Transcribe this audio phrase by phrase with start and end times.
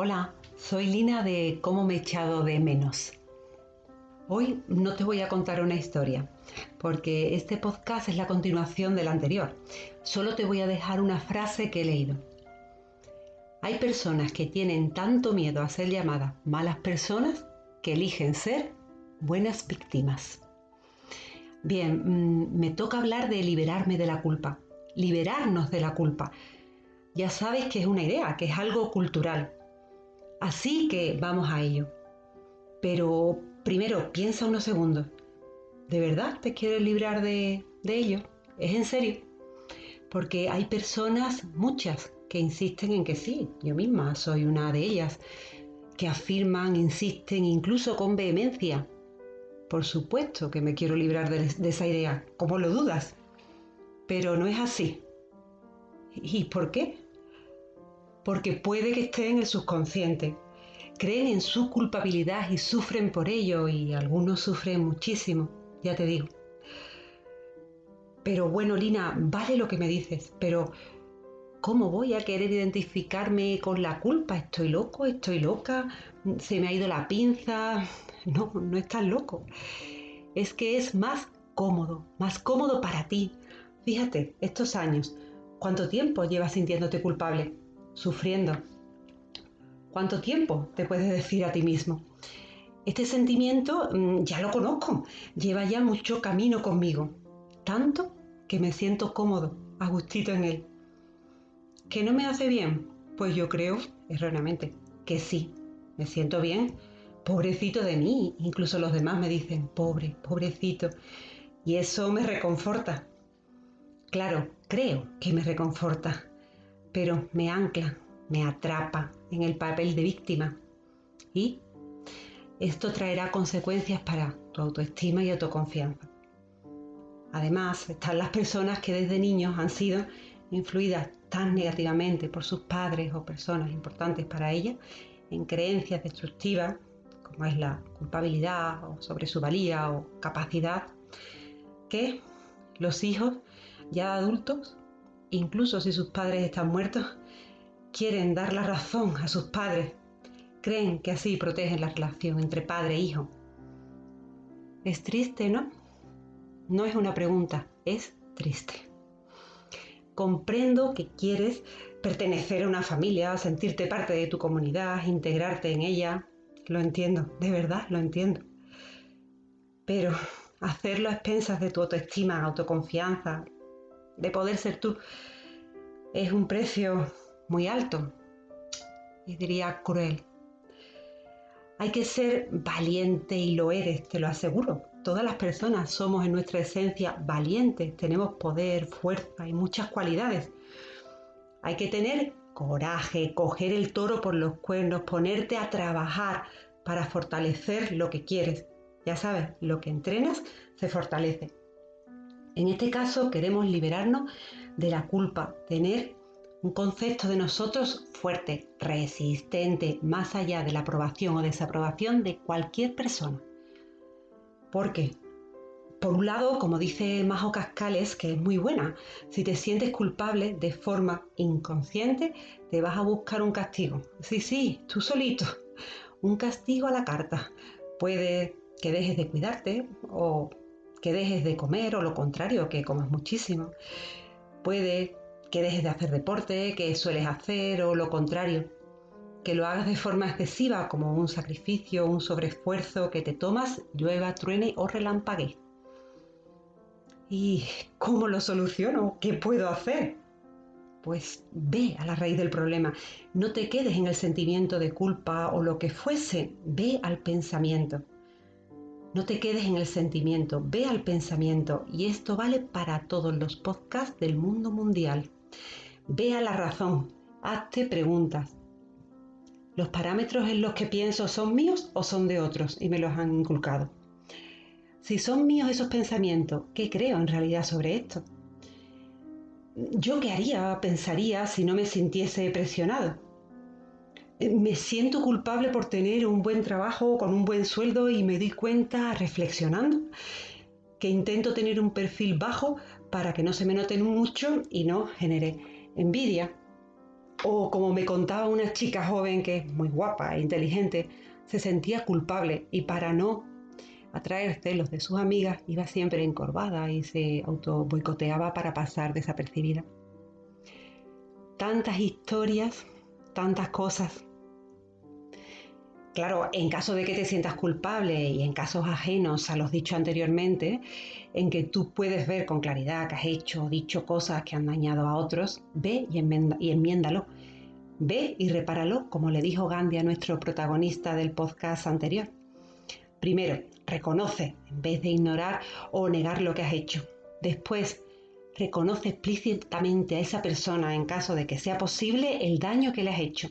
[0.00, 3.14] Hola, soy Lina de Cómo me he echado de menos.
[4.28, 6.30] Hoy no te voy a contar una historia,
[6.78, 9.56] porque este podcast es la continuación del anterior.
[10.04, 12.14] Solo te voy a dejar una frase que he leído.
[13.60, 17.44] Hay personas que tienen tanto miedo a ser llamadas malas personas
[17.82, 18.72] que eligen ser
[19.18, 20.40] buenas víctimas.
[21.64, 24.60] Bien, mm, me toca hablar de liberarme de la culpa,
[24.94, 26.30] liberarnos de la culpa.
[27.16, 29.57] Ya sabes que es una idea, que es algo cultural,
[30.40, 31.88] Así que vamos a ello.
[32.80, 35.06] Pero primero, piensa unos segundos.
[35.88, 38.20] ¿De verdad te quieres librar de, ello?
[38.58, 39.22] ¿Es en serio?
[40.10, 43.48] Porque hay personas, muchas, que insisten en que sí.
[43.62, 45.18] Yo misma soy una de ellas,
[45.96, 48.86] que afirman, insisten, incluso con vehemencia.
[49.68, 52.24] Por supuesto que me quiero librar de, de esa idea.
[52.36, 53.16] ¿Cómo lo dudas?
[54.06, 55.02] Pero no es así.
[56.14, 57.07] ¿Y por qué?
[58.28, 60.36] Porque puede que esté en el subconsciente.
[60.98, 65.48] Creen en su culpabilidad y sufren por ello y algunos sufren muchísimo,
[65.82, 66.28] ya te digo.
[68.22, 70.72] Pero bueno, Lina, vale lo que me dices, pero
[71.62, 74.36] ¿cómo voy a querer identificarme con la culpa?
[74.36, 75.06] ¿Estoy loco?
[75.06, 75.88] ¿Estoy loca?
[76.38, 77.82] ¿Se me ha ido la pinza?
[78.26, 79.46] No, no estás loco.
[80.34, 83.32] Es que es más cómodo, más cómodo para ti.
[83.86, 85.16] Fíjate, estos años,
[85.58, 87.54] ¿cuánto tiempo llevas sintiéndote culpable?
[87.98, 88.52] Sufriendo.
[89.90, 92.04] ¿Cuánto tiempo te puedes decir a ti mismo?
[92.86, 97.10] Este sentimiento mm, ya lo conozco, lleva ya mucho camino conmigo,
[97.64, 98.14] tanto
[98.46, 100.66] que me siento cómodo, a gustito en él.
[101.88, 102.88] ¿Que no me hace bien?
[103.16, 104.74] Pues yo creo, erróneamente,
[105.04, 105.52] que sí,
[105.96, 106.76] me siento bien.
[107.24, 110.88] Pobrecito de mí, incluso los demás me dicen, pobre, pobrecito.
[111.64, 113.08] Y eso me reconforta.
[114.10, 116.27] Claro, creo que me reconforta
[116.92, 117.96] pero me ancla,
[118.28, 120.56] me atrapa en el papel de víctima.
[121.34, 121.60] Y
[122.60, 126.08] esto traerá consecuencias para tu autoestima y autoconfianza.
[127.32, 130.04] Además, están las personas que desde niños han sido
[130.50, 134.76] influidas tan negativamente por sus padres o personas importantes para ellas
[135.30, 136.76] en creencias destructivas,
[137.22, 140.84] como es la culpabilidad o sobre su valía o capacidad,
[141.90, 142.22] que
[142.78, 143.34] los hijos
[143.90, 144.77] ya adultos
[145.30, 147.18] incluso si sus padres están muertos,
[147.92, 149.92] quieren dar la razón a sus padres.
[150.60, 153.28] Creen que así protegen la relación entre padre e hijo.
[154.84, 155.70] Es triste, ¿no?
[156.68, 158.90] No es una pregunta, es triste.
[160.14, 161.62] Comprendo que quieres
[162.02, 166.28] pertenecer a una familia, sentirte parte de tu comunidad, integrarte en ella.
[166.66, 168.40] Lo entiendo, de verdad lo entiendo.
[169.84, 170.12] Pero
[170.60, 173.44] hacerlo a expensas de tu autoestima, autoconfianza,
[174.18, 174.96] de poder ser tú,
[176.14, 177.12] es un precio
[177.48, 178.12] muy alto
[179.26, 180.22] y diría cruel.
[181.78, 184.82] Hay que ser valiente y lo eres, te lo aseguro.
[185.04, 190.50] Todas las personas somos en nuestra esencia valientes, tenemos poder, fuerza y muchas cualidades.
[191.62, 196.42] Hay que tener coraje, coger el toro por los cuernos, ponerte a trabajar
[196.84, 198.66] para fortalecer lo que quieres.
[199.06, 200.42] Ya sabes, lo que entrenas
[200.74, 201.57] se fortalece.
[202.58, 204.32] En este caso queremos liberarnos
[204.76, 206.16] de la culpa, tener
[206.62, 212.96] un concepto de nosotros fuerte, resistente, más allá de la aprobación o desaprobación de cualquier
[212.96, 213.40] persona.
[214.72, 215.12] ¿Por qué?
[216.00, 218.96] Por un lado, como dice Majo Cascales, que es muy buena,
[219.28, 222.34] si te sientes culpable de forma inconsciente,
[222.72, 224.02] te vas a buscar un castigo.
[224.18, 225.44] Sí, sí, tú solito.
[226.22, 227.52] Un castigo a la carta.
[228.00, 230.50] Puede que dejes de cuidarte o
[231.00, 233.70] que dejes de comer o lo contrario, que comas muchísimo.
[234.62, 235.16] Puede
[235.50, 238.70] que dejes de hacer deporte, que sueles hacer o lo contrario.
[239.44, 244.34] Que lo hagas de forma excesiva como un sacrificio, un sobreesfuerzo que te tomas, llueva,
[244.34, 245.58] truene o relampague.
[247.30, 247.64] ¿Y
[247.98, 249.18] cómo lo soluciono?
[249.20, 250.16] ¿Qué puedo hacer?
[251.02, 252.92] Pues ve a la raíz del problema.
[253.32, 256.52] No te quedes en el sentimiento de culpa o lo que fuese.
[256.64, 258.02] Ve al pensamiento.
[259.18, 263.56] No te quedes en el sentimiento, ve al pensamiento y esto vale para todos los
[263.56, 265.28] podcasts del mundo mundial.
[266.06, 267.12] Ve a la razón,
[267.42, 268.54] hazte preguntas.
[269.74, 273.10] ¿Los parámetros en los que pienso son míos o son de otros y me los
[273.10, 273.90] han inculcado?
[275.00, 278.22] Si son míos esos pensamientos, ¿qué creo en realidad sobre esto?
[279.74, 283.16] ¿Yo qué haría, pensaría si no me sintiese presionado?
[284.40, 288.50] Me siento culpable por tener un buen trabajo con un buen sueldo y me doy
[288.50, 290.00] cuenta reflexionando
[291.00, 292.76] que intento tener un perfil bajo
[293.10, 296.52] para que no se me noten mucho y no genere envidia.
[297.44, 301.08] O como me contaba una chica joven que es muy guapa e inteligente,
[301.46, 303.44] se sentía culpable y para no
[304.12, 309.84] atraer celos de sus amigas iba siempre encorvada y se auto boicoteaba para pasar desapercibida.
[311.56, 312.86] Tantas historias,
[313.34, 314.27] tantas cosas
[316.14, 319.96] Claro, en caso de que te sientas culpable y en casos ajenos a los dichos
[319.96, 320.80] anteriormente,
[321.34, 324.66] en que tú puedes ver con claridad que has hecho o dicho cosas que han
[324.66, 327.26] dañado a otros, ve y, y enmiéndalo.
[328.00, 332.30] Ve y repáralo, como le dijo Gandhi a nuestro protagonista del podcast anterior.
[333.20, 335.60] Primero, reconoce en vez de ignorar
[335.92, 337.04] o negar lo que has hecho.
[337.42, 338.02] Después,
[338.56, 343.10] reconoce explícitamente a esa persona, en caso de que sea posible, el daño que le
[343.10, 343.50] has hecho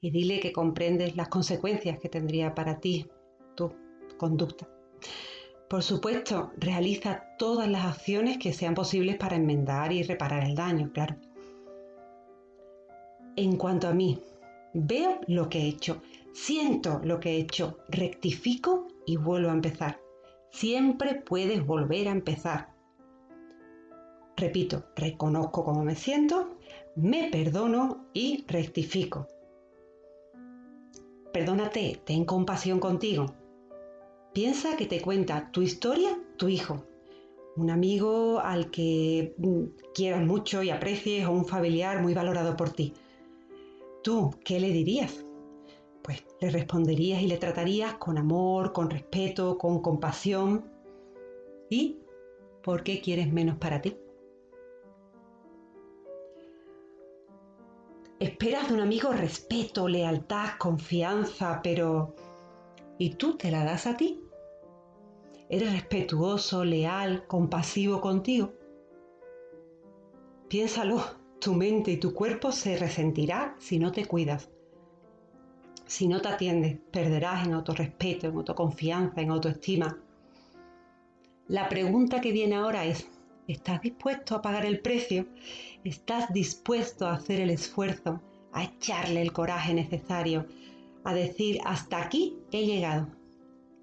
[0.00, 3.06] y dile que comprendes las consecuencias que tendría para ti
[3.54, 3.72] tu
[4.16, 4.68] conducta.
[5.68, 10.90] Por supuesto, realiza todas las acciones que sean posibles para enmendar y reparar el daño,
[10.92, 11.16] claro.
[13.36, 14.18] En cuanto a mí,
[14.74, 16.02] veo lo que he hecho,
[16.32, 20.00] siento lo que he hecho, rectifico y vuelvo a empezar.
[20.50, 22.74] Siempre puedes volver a empezar.
[24.36, 26.58] Repito, reconozco cómo me siento,
[26.96, 29.28] me perdono y rectifico.
[31.40, 33.24] Perdónate, ten compasión contigo.
[34.34, 36.84] Piensa que te cuenta tu historia tu hijo,
[37.56, 39.62] un amigo al que mm,
[39.94, 42.92] quieras mucho y aprecies o un familiar muy valorado por ti.
[44.02, 45.24] ¿Tú qué le dirías?
[46.02, 50.66] Pues le responderías y le tratarías con amor, con respeto, con compasión.
[51.70, 52.00] ¿Y
[52.62, 53.96] por qué quieres menos para ti?
[58.20, 62.14] Esperas de un amigo respeto, lealtad, confianza, pero
[62.98, 64.22] ¿y tú te la das a ti?
[65.48, 68.52] ¿Eres respetuoso, leal, compasivo contigo?
[70.48, 71.02] Piénsalo,
[71.40, 74.50] tu mente y tu cuerpo se resentirá si no te cuidas.
[75.86, 79.98] Si no te atiendes, perderás en autorrespeto, en autoconfianza, en autoestima.
[81.48, 83.08] La pregunta que viene ahora es,
[83.50, 85.26] ¿Estás dispuesto a pagar el precio?
[85.82, 90.46] ¿Estás dispuesto a hacer el esfuerzo, a echarle el coraje necesario,
[91.02, 93.08] a decir, hasta aquí he llegado?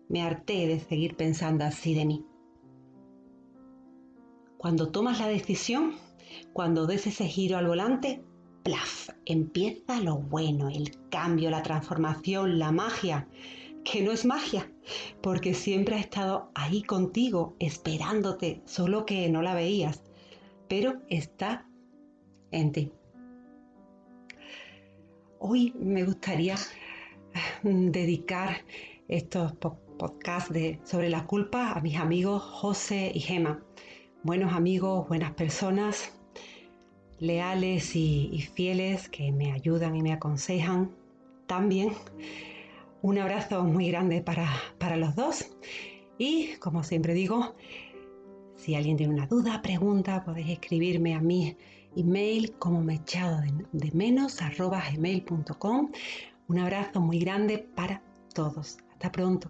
[0.08, 2.26] Me harté de seguir pensando así de mí.
[4.58, 5.96] Cuando tomas la decisión,
[6.54, 8.24] cuando des ese giro al volante,
[8.64, 9.10] ¡plaf!
[9.26, 13.28] Empieza lo bueno, el cambio, la transformación, la magia
[13.90, 14.70] que no es magia,
[15.22, 20.04] porque siempre ha estado ahí contigo, esperándote, solo que no la veías,
[20.68, 21.66] pero está
[22.52, 22.92] en ti.
[25.40, 26.56] Hoy me gustaría
[27.64, 28.58] mm, dedicar
[29.08, 33.64] estos podcasts de, sobre la culpa a mis amigos José y Gema,
[34.24, 36.14] buenos amigos, buenas personas,
[37.20, 40.92] leales y, y fieles que me ayudan y me aconsejan
[41.46, 41.94] también
[43.02, 45.48] un abrazo muy grande para, los dos
[46.18, 47.56] y como siempre digo,
[48.56, 51.56] si alguien tiene una duda, pregunta, podéis escribirme a mi
[51.96, 55.92] email como me echado de, de menos arroba gmail.com.
[56.48, 58.02] Un abrazo muy grande para
[58.34, 58.78] todos.
[58.94, 59.50] Hasta pronto.